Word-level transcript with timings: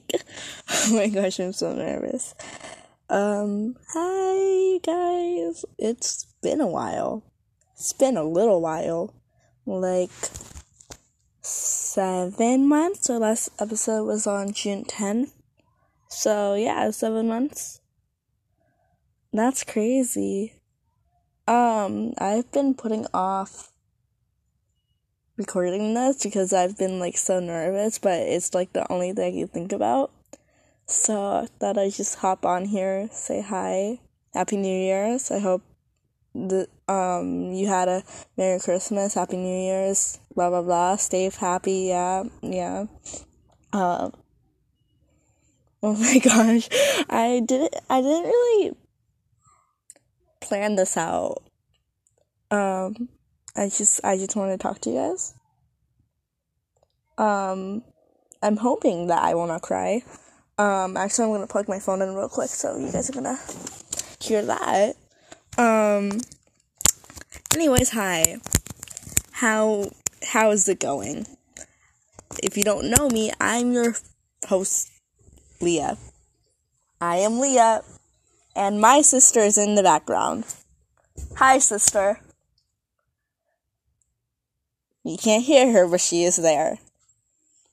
oh 0.70 0.88
my 0.92 1.08
gosh, 1.08 1.40
I'm 1.40 1.52
so 1.52 1.74
nervous. 1.74 2.34
Um, 3.08 3.76
hi 3.92 4.78
guys. 4.82 5.64
It's 5.78 6.26
been 6.42 6.60
a 6.60 6.66
while. 6.66 7.22
It's 7.74 7.92
been 7.92 8.16
a 8.16 8.24
little 8.24 8.60
while. 8.60 9.14
Like 9.66 10.10
seven 11.42 12.68
months. 12.68 13.10
Our 13.10 13.18
last 13.18 13.50
episode 13.60 14.04
was 14.04 14.26
on 14.26 14.52
June 14.52 14.84
10th. 14.84 15.32
So 16.08 16.54
yeah, 16.54 16.90
seven 16.90 17.28
months. 17.28 17.80
That's 19.32 19.64
crazy. 19.64 20.54
Um, 21.48 22.12
I've 22.18 22.50
been 22.52 22.74
putting 22.74 23.06
off 23.12 23.71
recording 25.42 25.94
this 25.94 26.22
because 26.22 26.52
I've 26.52 26.78
been 26.78 27.00
like 27.00 27.16
so 27.16 27.40
nervous, 27.40 27.98
but 27.98 28.20
it's 28.20 28.54
like 28.54 28.72
the 28.72 28.90
only 28.92 29.12
thing 29.12 29.34
you 29.34 29.48
think 29.48 29.72
about. 29.72 30.12
So 30.86 31.42
I 31.42 31.48
thought 31.58 31.78
I'd 31.78 31.92
just 31.92 32.16
hop 32.16 32.46
on 32.46 32.66
here, 32.66 33.08
say 33.10 33.40
hi, 33.40 33.98
Happy 34.32 34.56
New 34.56 34.68
Year's. 34.68 35.32
I 35.32 35.40
hope 35.40 35.62
the 36.32 36.68
um 36.86 37.50
you 37.52 37.66
had 37.66 37.88
a 37.88 38.04
Merry 38.36 38.60
Christmas, 38.60 39.14
Happy 39.14 39.36
New 39.36 39.62
Year's, 39.66 40.20
blah 40.34 40.48
blah 40.48 40.62
blah. 40.62 40.94
Stay 40.94 41.28
happy, 41.28 41.90
yeah, 41.90 42.22
yeah. 42.40 42.86
Uh, 43.72 44.10
oh 45.82 45.96
my 45.96 46.18
gosh, 46.18 46.68
I 47.10 47.42
didn't 47.44 47.74
I 47.90 48.00
didn't 48.00 48.24
really 48.24 48.76
plan 50.40 50.76
this 50.76 50.96
out. 50.96 51.42
Um, 52.52 53.08
I 53.54 53.68
just 53.68 54.00
I 54.04 54.16
just 54.16 54.36
want 54.36 54.52
to 54.52 54.58
talk 54.58 54.80
to 54.80 54.90
you 54.90 54.96
guys. 54.96 55.34
Um, 57.18 57.82
I'm 58.42 58.56
hoping 58.56 59.08
that 59.08 59.22
I 59.22 59.34
will 59.34 59.46
not 59.46 59.62
cry. 59.62 60.02
Um, 60.58 60.96
actually, 60.96 61.26
I'm 61.26 61.32
gonna 61.32 61.46
plug 61.46 61.68
my 61.68 61.78
phone 61.78 62.02
in 62.02 62.14
real 62.14 62.28
quick, 62.28 62.48
so 62.48 62.76
you 62.78 62.90
guys 62.90 63.10
are 63.10 63.12
gonna 63.12 63.38
hear 64.20 64.42
that. 64.44 64.94
Um. 65.58 66.20
Anyways, 67.54 67.90
hi. 67.90 68.38
How 69.32 69.90
how 70.22 70.50
is 70.50 70.68
it 70.68 70.80
going? 70.80 71.26
If 72.42 72.56
you 72.56 72.64
don't 72.64 72.90
know 72.90 73.08
me, 73.10 73.30
I'm 73.40 73.72
your 73.72 73.94
host, 74.46 74.90
Leah. 75.60 75.98
I 77.00 77.16
am 77.16 77.40
Leah, 77.40 77.82
and 78.56 78.80
my 78.80 79.02
sister 79.02 79.40
is 79.40 79.58
in 79.58 79.74
the 79.74 79.82
background. 79.82 80.44
Hi, 81.36 81.58
sister. 81.58 82.20
You 85.04 85.16
can't 85.16 85.44
hear 85.44 85.72
her, 85.72 85.88
but 85.88 86.00
she 86.00 86.24
is 86.24 86.36
there. 86.36 86.78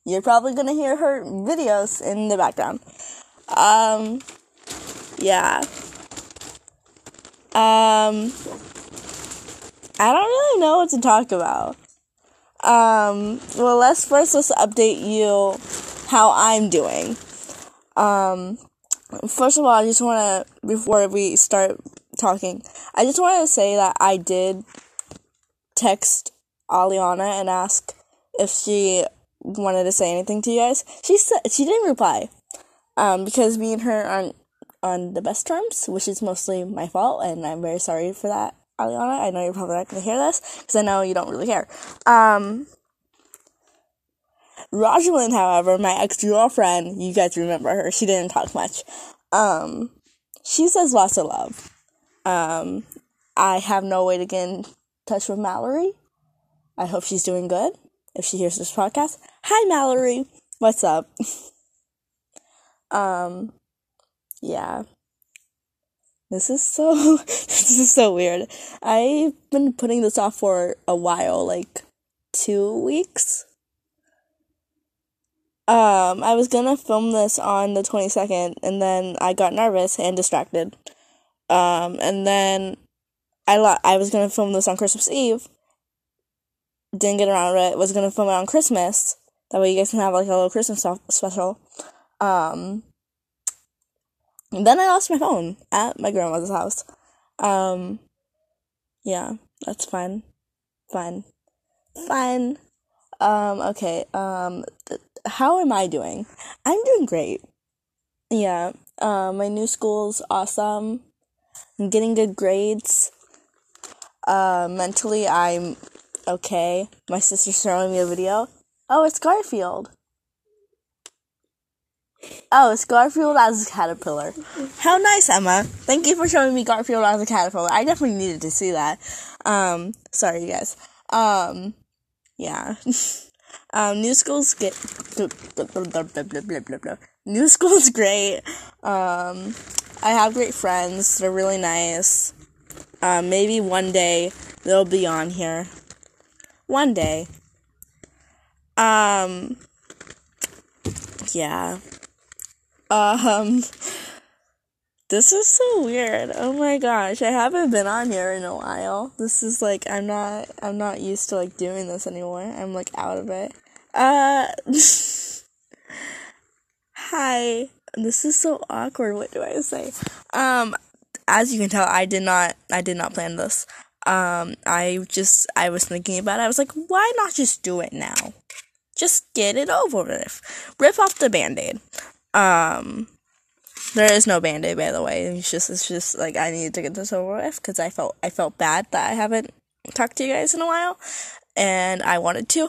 You're 0.06 0.22
probably 0.22 0.56
gonna 0.56 0.74
hear 0.74 0.98
her 0.98 1.24
videos 1.24 2.02
in 2.02 2.28
the 2.28 2.38
background. 2.38 2.80
Um, 3.48 4.22
yeah. 5.20 5.62
Um, 7.54 8.32
I 10.00 10.14
don't 10.14 10.26
really 10.26 10.60
know 10.62 10.78
what 10.78 10.90
to 10.92 11.00
talk 11.00 11.32
about. 11.32 11.76
Um, 12.64 13.40
well, 13.58 13.78
let's 13.78 14.06
first 14.06 14.34
let's 14.34 14.52
update 14.52 15.02
you 15.02 15.58
how 16.10 16.32
I'm 16.36 16.70
doing. 16.70 17.16
Um, 17.96 18.58
first 19.28 19.58
of 19.58 19.66
all, 19.66 19.72
I 19.72 19.86
just 19.86 20.02
want 20.02 20.48
to 20.48 20.68
before 20.68 21.08
we 21.08 21.36
start 21.36 21.80
talking, 22.20 22.64
I 22.96 23.04
just 23.04 23.20
wanted 23.20 23.42
to 23.42 23.48
say 23.48 23.76
that 23.76 23.96
I 24.00 24.18
did 24.18 24.64
text 25.76 26.32
Aliana 26.70 27.40
and 27.40 27.50
ask 27.50 27.94
if 28.38 28.50
she 28.50 29.06
wanted 29.42 29.84
to 29.84 29.92
say 29.92 30.12
anything 30.12 30.42
to 30.44 30.52
you 30.52 30.60
guys. 30.60 30.84
She 31.04 31.18
said 31.18 31.40
she 31.50 31.66
didn't 31.66 31.90
reply. 31.90 32.30
Um, 32.98 33.24
because 33.24 33.58
me 33.58 33.72
and 33.72 33.84
her 33.84 34.04
aren't 34.04 34.36
on 34.84 35.14
the 35.14 35.22
best 35.22 35.48
terms, 35.48 35.86
which 35.88 36.08
is 36.08 36.22
mostly 36.22 36.64
my 36.64 36.88
fault, 36.88 37.24
and 37.24 37.46
I'm 37.46 37.62
very 37.62 37.80
sorry 37.80 38.12
for 38.12 38.28
that, 38.28 38.56
Aliana. 38.80 39.22
I 39.22 39.30
know 39.30 39.44
you're 39.44 39.54
probably 39.54 39.76
not 39.76 39.88
gonna 39.88 40.02
hear 40.02 40.18
this 40.18 40.42
because 40.60 40.76
I 40.76 40.82
know 40.82 41.02
you 41.02 41.14
don't 41.14 41.30
really 41.30 41.46
care. 41.46 41.68
Um, 42.06 42.68
Rosalind, 44.72 45.34
however, 45.34 45.78
my 45.78 45.98
ex 46.02 46.24
girlfriend, 46.24 47.02
you 47.02 47.14
guys 47.14 47.38
remember 47.38 47.70
her. 47.70 47.92
She 47.92 48.06
didn't 48.06 48.32
talk 48.32 48.54
much. 48.54 48.84
Um, 49.32 49.92
she 50.44 50.68
says 50.68 50.94
lots 50.94 51.18
of 51.18 51.28
love. 51.28 51.74
Um, 52.26 52.84
I 53.36 53.60
have 53.60 53.84
no 53.84 54.06
way 54.06 54.18
to 54.18 54.26
get 54.26 54.48
in 54.48 54.66
touch 55.08 55.30
with 55.30 55.40
Mallory. 55.40 55.94
I 56.80 56.86
hope 56.86 57.04
she's 57.04 57.24
doing 57.24 57.50
good. 57.50 57.74
If 58.16 58.24
she 58.24 58.38
hears 58.38 58.56
this 58.56 58.74
podcast, 58.74 59.18
hi 59.44 59.68
Mallory, 59.68 60.26
what's 60.60 60.82
up? 60.82 61.10
um, 62.92 63.52
yeah. 64.42 64.84
This 66.32 66.50
is 66.50 66.64
so 66.64 67.18
this 67.28 67.78
is 67.78 67.94
so 67.94 68.14
weird. 68.16 68.48
I've 68.82 69.34
been 69.52 69.74
putting 69.74 70.02
this 70.02 70.18
off 70.18 70.36
for 70.36 70.78
a 70.88 70.96
while, 70.96 71.46
like 71.46 71.84
two 72.32 72.82
weeks. 72.82 73.46
Um, 75.68 76.24
I 76.24 76.34
was 76.34 76.48
gonna 76.48 76.78
film 76.78 77.12
this 77.12 77.38
on 77.38 77.74
the 77.74 77.84
twenty 77.84 78.08
second, 78.08 78.56
and 78.64 78.82
then 78.82 79.18
I 79.20 79.34
got 79.34 79.52
nervous 79.52 80.00
and 80.00 80.16
distracted. 80.16 80.78
Um, 81.50 81.98
and 82.00 82.26
then 82.26 82.78
I 83.46 83.58
lo- 83.58 83.78
I 83.84 83.98
was 83.98 84.12
gonna 84.12 84.30
film 84.30 84.54
this 84.54 84.68
on 84.70 84.78
Christmas 84.78 85.12
Eve. 85.12 85.50
Didn't 86.98 87.18
get 87.18 87.30
around 87.30 87.54
to 87.54 87.60
it. 87.60 87.78
Was 87.78 87.94
gonna 87.94 88.12
film 88.12 88.30
it 88.30 88.34
on 88.34 88.46
Christmas. 88.46 89.16
That 89.52 89.62
way 89.62 89.72
you 89.72 89.80
guys 89.80 89.92
can 89.92 90.00
have 90.00 90.14
like 90.14 90.28
a 90.28 90.30
little 90.30 90.50
Christmas 90.50 90.86
special. 91.10 91.60
Um, 92.20 92.84
then 94.52 94.80
I 94.80 94.88
lost 94.88 95.10
my 95.10 95.18
phone 95.18 95.58
at 95.72 96.00
my 96.00 96.12
grandmother's 96.12 96.50
house. 96.50 96.84
Um, 97.38 98.00
yeah, 99.04 99.34
that's 99.66 99.86
fun. 99.86 100.24
Fun. 100.92 101.24
Fun. 102.08 102.58
Um, 103.20 103.60
okay, 103.60 104.06
um, 104.14 104.64
how 105.26 105.60
am 105.60 105.72
I 105.72 105.88
doing? 105.88 106.26
I'm 106.66 106.82
doing 106.86 107.06
great. 107.06 107.42
Yeah, 108.30 108.72
uh, 109.02 109.34
my 109.34 109.48
new 109.48 109.68
school's 109.68 110.22
awesome. 110.30 111.02
I'm 111.78 111.90
getting 111.90 112.14
good 112.14 112.36
grades. 112.36 113.12
Uh, 114.26 114.68
mentally, 114.70 115.28
I'm 115.28 115.76
okay. 116.30 116.88
My 117.10 117.20
sister's 117.20 117.62
showing 117.62 117.92
me 117.92 118.00
a 118.00 118.06
video. 118.06 118.48
Oh, 118.90 119.06
it's 119.06 119.20
Garfield. 119.20 119.92
Oh, 122.52 122.72
it's 122.72 122.86
Garfield 122.86 123.38
as 123.38 123.68
a 123.68 123.72
caterpillar. 123.72 124.34
How 124.80 124.98
nice, 124.98 125.30
Emma. 125.30 125.64
Thank 125.64 126.08
you 126.08 126.16
for 126.16 126.28
showing 126.28 126.54
me 126.54 126.64
Garfield 126.64 127.06
as 127.06 127.22
a 127.22 127.26
caterpillar. 127.26 127.70
I 127.72 127.86
definitely 127.86 128.18
needed 128.18 128.42
to 128.42 128.52
see 128.52 128.72
that. 128.72 129.00
Um, 129.46 129.94
sorry, 130.12 130.42
you 130.42 130.48
guys. 130.48 130.76
Um, 131.12 131.74
yeah. 132.38 132.76
um, 133.74 134.02
new 134.02 134.14
school's 134.14 134.54
get 134.54 134.74
new 137.26 137.48
school's 137.48 137.90
great. 137.90 138.42
Um, 138.84 139.56
I 140.02 140.12
have 140.12 140.34
great 140.34 140.54
friends. 140.54 141.20
They're 141.20 141.32
really 141.32 141.58
nice. 141.58 142.34
Um, 143.02 143.30
maybe 143.30 143.62
one 143.62 143.92
day 143.92 144.32
they'll 144.64 144.86
be 144.86 145.06
on 145.06 145.30
here. 145.30 145.68
One 146.70 146.94
day. 146.94 147.26
Um, 148.78 149.58
yeah. 151.32 151.80
Um, 152.92 153.64
this 155.10 155.32
is 155.34 155.48
so 155.48 155.84
weird. 155.84 156.30
Oh 156.36 156.54
my 156.54 156.78
gosh, 156.78 157.24
I 157.24 157.32
haven't 157.32 157.72
been 157.72 157.88
on 157.88 158.12
here 158.12 158.32
in 158.34 158.44
a 158.44 158.56
while. 158.56 159.12
This 159.18 159.42
is 159.42 159.64
like 159.64 159.90
I'm 159.90 160.06
not 160.06 160.48
I'm 160.62 160.78
not 160.78 161.02
used 161.02 161.30
to 161.30 161.38
like 161.38 161.58
doing 161.58 161.88
this 161.88 162.06
anymore. 162.06 162.44
I'm 162.44 162.76
like 162.76 162.92
out 162.96 163.18
of 163.18 163.32
it. 163.32 163.52
Uh 163.96 164.46
Hi. 166.94 167.70
This 167.96 168.26
is 168.26 168.40
so 168.40 168.62
awkward. 168.70 169.16
What 169.16 169.32
do 169.32 169.42
I 169.42 169.62
say? 169.62 169.92
Um 170.34 170.76
as 171.28 171.52
you 171.52 171.60
can 171.60 171.70
tell, 171.70 171.88
I 171.88 172.06
did 172.06 172.22
not 172.22 172.56
I 172.72 172.82
did 172.82 172.96
not 172.96 173.16
plan 173.16 173.38
this. 173.38 173.66
Um 174.06 174.56
I 174.66 175.00
just 175.08 175.48
I 175.56 175.70
was 175.70 175.86
thinking 175.86 176.20
about 176.20 176.40
it. 176.40 176.44
I 176.44 176.48
was 176.48 176.60
like, 176.60 176.72
why 176.74 177.12
not 177.18 177.34
just 177.34 177.64
do 177.64 177.80
it 177.82 177.94
now? 177.94 178.34
Just 179.00 179.34
get 179.34 179.56
it 179.56 179.70
over 179.70 180.04
with. 180.04 180.76
Rip 180.78 181.00
off 181.00 181.20
the 181.20 181.30
band-aid. 181.30 181.80
Um, 182.34 183.08
there 183.96 184.12
is 184.12 184.28
no 184.28 184.42
band 184.42 184.66
aid, 184.66 184.76
by 184.76 184.92
the 184.92 185.02
way. 185.02 185.26
It's 185.26 185.50
just, 185.50 185.70
it's 185.70 185.88
just 185.88 186.18
like 186.18 186.36
I 186.36 186.52
needed 186.52 186.74
to 186.74 186.82
get 186.82 186.96
this 186.96 187.14
over 187.14 187.38
with 187.38 187.62
because 187.62 187.80
I 187.80 187.90
felt, 187.90 188.18
I 188.22 188.30
felt 188.30 188.58
bad 188.58 188.88
that 188.92 189.10
I 189.10 189.14
haven't 189.14 189.52
talked 189.94 190.18
to 190.18 190.26
you 190.26 190.34
guys 190.34 190.54
in 190.54 190.62
a 190.62 190.66
while, 190.66 191.00
and 191.56 192.04
I 192.04 192.18
wanted 192.20 192.50
to. 192.50 192.64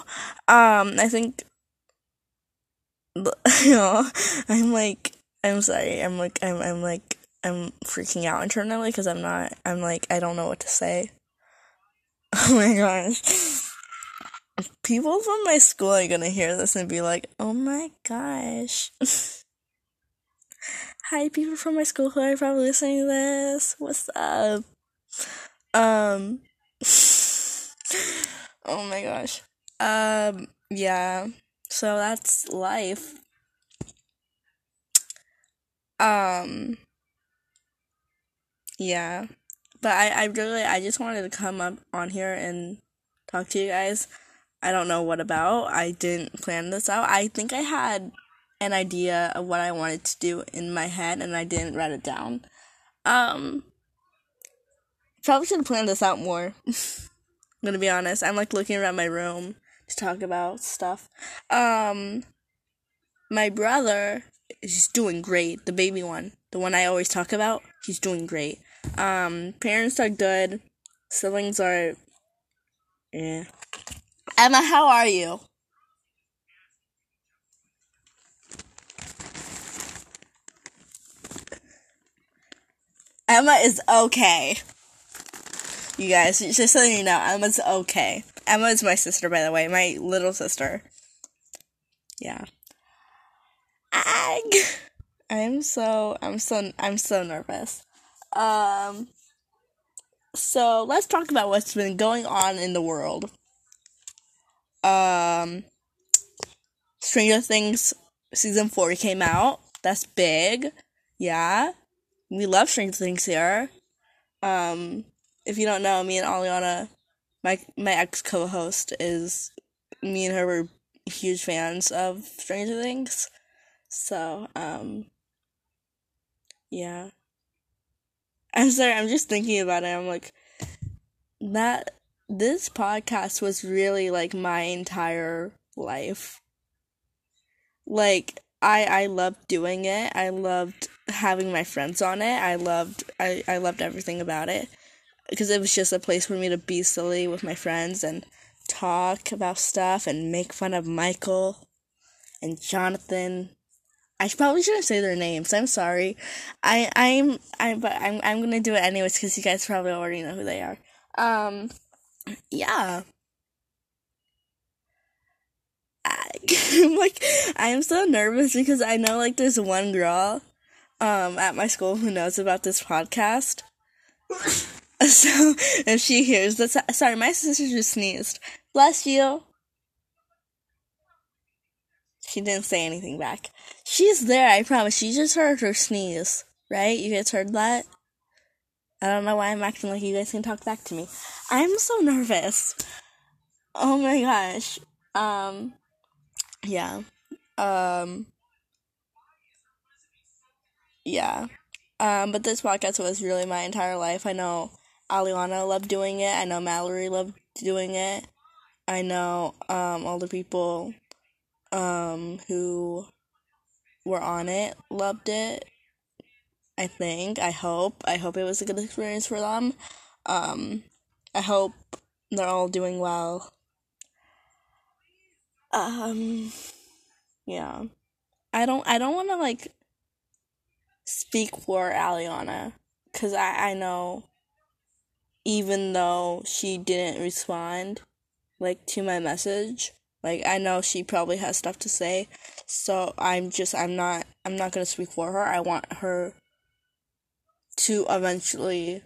Um, 0.47 0.95
I 0.99 1.09
think, 1.11 1.43
you 3.17 3.73
know, 3.73 4.09
I'm 4.49 4.73
like, 4.73 5.13
I'm 5.43 5.63
sorry. 5.63 6.01
I'm 6.01 6.17
like, 6.17 6.39
I'm, 6.43 6.63
I'm 6.63 6.81
like, 6.81 7.19
I'm 7.43 7.73
freaking 7.85 8.25
out 8.27 8.45
internally 8.45 8.91
because 8.91 9.09
I'm 9.09 9.21
not. 9.21 9.53
I'm 9.67 9.81
like, 9.81 10.07
I 10.11 10.21
don't 10.21 10.37
know 10.37 10.47
what 10.47 10.61
to 10.61 10.69
say. 10.69 11.11
Oh 12.37 12.55
my 12.55 12.75
gosh. 12.75 13.23
people 14.85 15.19
from 15.21 15.45
my 15.45 15.59
school 15.59 15.93
are 15.93 16.07
gonna 16.07 16.29
hear 16.29 16.57
this 16.57 16.77
and 16.77 16.89
be 16.89 17.01
like, 17.01 17.29
oh 17.41 17.53
my 17.53 17.91
gosh. 18.09 18.93
Hi, 21.11 21.29
people 21.29 21.57
from 21.57 21.75
my 21.75 21.83
school 21.83 22.11
who 22.11 22.21
are 22.21 22.37
probably 22.37 22.67
listening 22.67 23.01
to 23.01 23.07
this. 23.07 23.75
What's 23.79 24.09
up? 24.15 24.63
Um, 25.75 26.41
oh 28.65 28.85
my 28.89 29.03
gosh. 29.03 29.43
Um, 29.81 30.47
yeah. 30.71 31.27
So 31.69 31.97
that's 31.97 32.49
life. 32.49 33.15
Um, 35.99 36.79
yeah. 38.79 39.27
But 39.83 39.93
I, 39.93 40.09
I 40.09 40.25
really, 40.27 40.63
I 40.63 40.81
just 40.81 41.01
wanted 41.01 41.23
to 41.23 41.37
come 41.37 41.61
up 41.61 41.79
on 41.93 42.11
here 42.11 42.33
and 42.33 42.79
talk 43.31 43.49
to 43.51 43.59
you 43.59 43.69
guys. 43.69 44.09
I 44.63 44.73
don't 44.73 44.89
know 44.89 45.03
what 45.03 45.21
about. 45.21 45.69
I 45.73 45.93
didn't 45.93 46.41
plan 46.41 46.71
this 46.71 46.89
out. 46.89 47.09
I 47.09 47.29
think 47.29 47.53
I 47.53 47.61
had 47.61 48.13
an 48.61 48.73
idea 48.73 49.33
of 49.35 49.47
what 49.47 49.61
I 49.61 49.73
wanted 49.73 50.05
to 50.05 50.19
do 50.19 50.45
in 50.53 50.73
my 50.75 50.87
head 50.87 51.21
and 51.21 51.35
I 51.35 51.45
didn't 51.45 51.75
write 51.75 51.93
it 51.93 52.03
down. 52.03 52.43
Um 53.07 53.65
probably 55.25 55.47
should 55.47 55.61
have 55.61 55.67
planned 55.67 55.89
this 55.89 56.03
out 56.03 56.19
more. 56.19 56.55
I'm 56.67 56.75
gonna 57.65 57.79
be 57.79 57.89
honest. 57.89 58.23
I'm 58.23 58.37
like 58.37 58.53
looking 58.53 58.77
around 58.77 58.97
my 58.97 59.05
room 59.05 59.57
to 59.89 59.97
talk 59.97 60.21
about 60.21 60.61
stuff. 60.61 61.09
Um 61.49 62.25
my 63.31 63.49
brother 63.49 64.25
is 64.61 64.89
doing 64.89 65.23
great, 65.23 65.65
the 65.65 65.73
baby 65.73 66.03
one. 66.03 66.33
The 66.51 66.59
one 66.59 66.75
I 66.75 66.85
always 66.85 67.09
talk 67.09 67.33
about. 67.33 67.63
He's 67.87 67.99
doing 67.99 68.27
great. 68.27 68.59
Um 68.97 69.55
parents 69.61 70.01
are 70.01 70.09
good. 70.09 70.61
Siblings 71.11 71.61
are 71.61 71.95
yeah. 73.13 73.45
Emma, 74.39 74.63
how 74.63 74.89
are 74.89 75.07
you? 75.07 75.41
Emma 83.29 83.53
is 83.63 83.81
okay. 83.89 84.59
You 85.97 86.09
guys, 86.09 86.41
just 86.41 86.73
so 86.73 86.83
you 86.83 87.05
know, 87.05 87.21
Emma's 87.23 87.61
okay. 87.61 88.25
Emma 88.47 88.67
is 88.67 88.83
my 88.83 88.95
sister, 88.95 89.29
by 89.29 89.43
the 89.43 89.53
way, 89.53 89.69
my 89.69 89.97
little 90.01 90.33
sister. 90.33 90.83
Yeah. 92.21 92.45
Ag. 93.93 94.55
I'm 95.31 95.63
so 95.63 96.17
I'm 96.21 96.39
so 96.39 96.73
I'm 96.79 96.99
so 96.99 97.23
nervous. 97.23 97.85
Um 98.35 99.09
so 100.35 100.85
let's 100.85 101.07
talk 101.07 101.31
about 101.31 101.49
what's 101.49 101.75
been 101.75 101.97
going 101.97 102.27
on 102.27 102.57
in 102.59 102.73
the 102.73 102.83
world. 102.83 103.31
Um 104.85 105.65
Stranger 107.01 107.41
Things 107.41 107.95
season 108.35 108.69
4 108.69 108.95
came 108.95 109.23
out. 109.23 109.61
That's 109.83 110.07
big. 110.07 110.73
Yeah 111.19 111.73
we 112.31 112.47
love 112.47 112.69
Stranger 112.69 112.97
Things 112.97 113.25
here. 113.25 113.71
Um, 114.43 115.05
if 115.45 115.59
you 115.59 115.67
don't 115.67 115.83
know, 115.83 116.03
me 116.03 116.19
and 116.19 116.27
Aliana, 116.27 116.89
my 117.43 117.59
my 117.77 117.93
ex 117.93 118.23
co-host, 118.23 118.95
is 119.01 119.51
me 120.03 120.27
and 120.27 120.35
her 120.35 120.47
were 120.47 120.69
huge 121.07 121.43
fans 121.43 121.91
of 121.91 122.23
Stranger 122.23 122.81
Things. 122.81 123.29
So, 123.89 124.47
um, 124.55 125.07
yeah. 126.71 127.09
I'm 128.55 128.71
sorry, 128.71 128.93
I'm 128.93 129.09
just 129.09 129.29
thinking 129.29 129.61
about 129.61 129.85
it. 129.85 129.89
I'm 129.89 130.07
like, 130.07 130.33
that, 131.41 131.95
this 132.29 132.69
podcast 132.69 133.41
was 133.43 133.65
really 133.65 134.11
like 134.11 134.35
my 134.35 134.63
entire 134.63 135.53
life. 135.77 136.41
Like, 137.87 138.41
I, 138.63 138.85
I 138.85 139.07
loved 139.07 139.49
doing 139.49 139.85
it. 139.85 140.13
I 140.15 140.29
loved 140.29 140.89
having 141.09 141.53
my 141.53 141.65
friends 141.65 142.03
on 142.03 142.23
it. 142.23 142.37
I 142.37 142.57
loved 142.57 143.05
I, 143.19 143.43
I 143.49 143.59
loved 143.59 143.81
everything 143.83 144.21
about 144.21 144.49
it 144.49 144.69
because 145.29 145.51
it 145.51 145.61
was 145.61 145.75
just 145.75 145.93
a 145.93 145.99
place 145.99 146.27
for 146.27 146.35
me 146.35 146.49
to 146.49 146.59
be 146.59 146.83
silly 146.83 147.27
with 147.27 147.43
my 147.43 147.55
friends 147.55 148.05
and 148.05 148.25
talk 148.69 149.33
about 149.33 149.59
stuff 149.59 150.07
and 150.07 150.31
make 150.31 150.53
fun 150.53 150.75
of 150.75 150.87
Michael 150.87 151.57
and 152.43 152.61
Jonathan. 152.61 153.51
I 154.21 154.29
probably 154.29 154.63
shouldn't 154.63 154.85
say 154.85 155.01
their 155.01 155.17
names. 155.17 155.55
I'm 155.55 155.67
sorry. 155.67 156.19
I 156.63 156.91
I'm 156.95 157.39
I 157.59 157.75
but 157.75 157.93
I'm 157.93 158.21
I'm 158.23 158.41
gonna 158.43 158.61
do 158.61 158.75
it 158.75 158.83
anyways 158.83 159.15
because 159.15 159.37
you 159.39 159.43
guys 159.43 159.65
probably 159.65 159.93
already 159.93 160.23
know 160.23 160.35
who 160.35 160.45
they 160.45 160.61
are. 160.61 160.79
Um, 161.17 161.71
yeah. 162.51 163.03
I'm 166.05 166.97
like 166.97 167.23
I'm 167.57 167.83
so 167.83 168.05
nervous 168.05 168.55
because 168.55 168.83
I 168.83 168.99
know 168.99 169.17
like 169.17 169.37
there's 169.39 169.59
one 169.59 169.93
girl 169.93 170.43
um 171.01 171.39
at 171.39 171.57
my 171.57 171.67
school 171.67 171.97
who 171.97 172.11
knows 172.11 172.39
about 172.39 172.63
this 172.63 172.83
podcast. 172.83 173.63
so 174.31 175.55
if 175.87 176.01
she 176.01 176.25
hears 176.25 176.57
this, 176.57 176.77
sorry, 176.93 177.17
my 177.17 177.33
sister 177.33 177.67
just 177.69 177.93
sneezed. 177.93 178.39
Bless 178.75 179.07
you. 179.07 179.45
She 182.27 182.41
didn't 182.41 182.65
say 182.65 182.87
anything 182.87 183.19
back. 183.19 183.51
She's 183.85 184.27
there, 184.27 184.49
I 184.49 184.63
promise. 184.63 184.97
She 184.97 185.13
just 185.13 185.35
heard 185.35 185.61
her 185.61 185.75
sneeze, 185.75 186.45
right? 186.71 186.99
You 186.99 187.15
guys 187.15 187.31
heard 187.31 187.53
that? 187.55 187.87
I 189.03 189.07
don't 189.07 189.25
know 189.25 189.37
why 189.37 189.49
I'm 189.49 189.63
acting 189.63 189.91
like 189.91 190.03
you 190.03 190.15
guys 190.15 190.31
can 190.31 190.43
talk 190.43 190.65
back 190.65 190.85
to 190.85 190.95
me. 190.95 191.09
I'm 191.51 191.79
so 191.79 191.97
nervous. 192.03 192.75
Oh 193.75 193.99
my 193.99 194.21
gosh. 194.21 194.79
Um, 195.15 195.73
yeah. 196.65 197.03
Um, 197.57 198.27
yeah. 201.05 201.47
Um, 201.99 202.33
but 202.33 202.43
this 202.45 202.63
podcast 202.63 202.99
was 202.99 203.23
really 203.23 203.47
my 203.47 203.61
entire 203.61 203.97
life. 203.97 204.27
I 204.27 204.33
know 204.33 204.71
Aliana 205.11 205.67
loved 205.67 205.89
doing 205.89 206.21
it. 206.21 206.35
I 206.35 206.45
know 206.45 206.61
Mallory 206.61 207.09
loved 207.09 207.35
doing 207.55 207.95
it. 207.95 208.27
I 208.87 209.03
know 209.03 209.55
um, 209.69 210.07
all 210.07 210.19
the 210.19 210.29
people 210.29 210.95
um, 211.73 212.39
who 212.49 213.07
were 214.05 214.21
on 214.21 214.49
it 214.49 214.77
loved 214.91 215.29
it. 215.29 215.65
I 216.79 216.87
think. 216.87 217.39
I 217.39 217.51
hope. 217.51 218.03
I 218.07 218.17
hope 218.17 218.37
it 218.37 218.45
was 218.45 218.63
a 218.63 218.65
good 218.65 218.79
experience 218.79 219.27
for 219.27 219.39
them. 219.39 219.75
Um, 220.25 220.83
I 221.35 221.43
hope 221.43 221.73
they're 222.31 222.47
all 222.47 222.69
doing 222.69 222.99
well. 222.99 223.53
Um, 225.73 226.53
yeah. 227.47 227.85
I 228.53 228.67
don't. 228.67 228.87
I 228.87 228.99
don't 228.99 229.15
want 229.15 229.29
to 229.29 229.37
like 229.37 229.69
speak 231.05 231.57
for 231.57 231.91
Aliana 231.91 232.73
because 233.13 233.35
I, 233.35 233.71
I 233.71 233.75
know 233.75 234.25
even 235.45 235.93
though 235.93 236.43
she 236.47 236.79
didn't 236.79 237.21
respond 237.21 238.03
like 238.59 238.87
to 238.87 239.03
my 239.03 239.19
message 239.19 239.93
like 240.23 240.43
I 240.47 240.59
know 240.59 240.81
she 240.81 241.03
probably 241.03 241.39
has 241.39 241.57
stuff 241.57 241.79
to 241.81 241.89
say 241.89 242.29
so 242.67 243.15
I'm 243.19 243.51
just 243.51 243.75
I'm 243.75 243.97
not 243.97 244.27
I'm 244.45 244.57
not 244.57 244.73
to 244.73 244.85
speak 244.85 245.13
for 245.13 245.33
her 245.33 245.43
I 245.43 245.61
want 245.61 245.93
her 245.95 246.35
to 247.79 248.07
eventually 248.09 249.03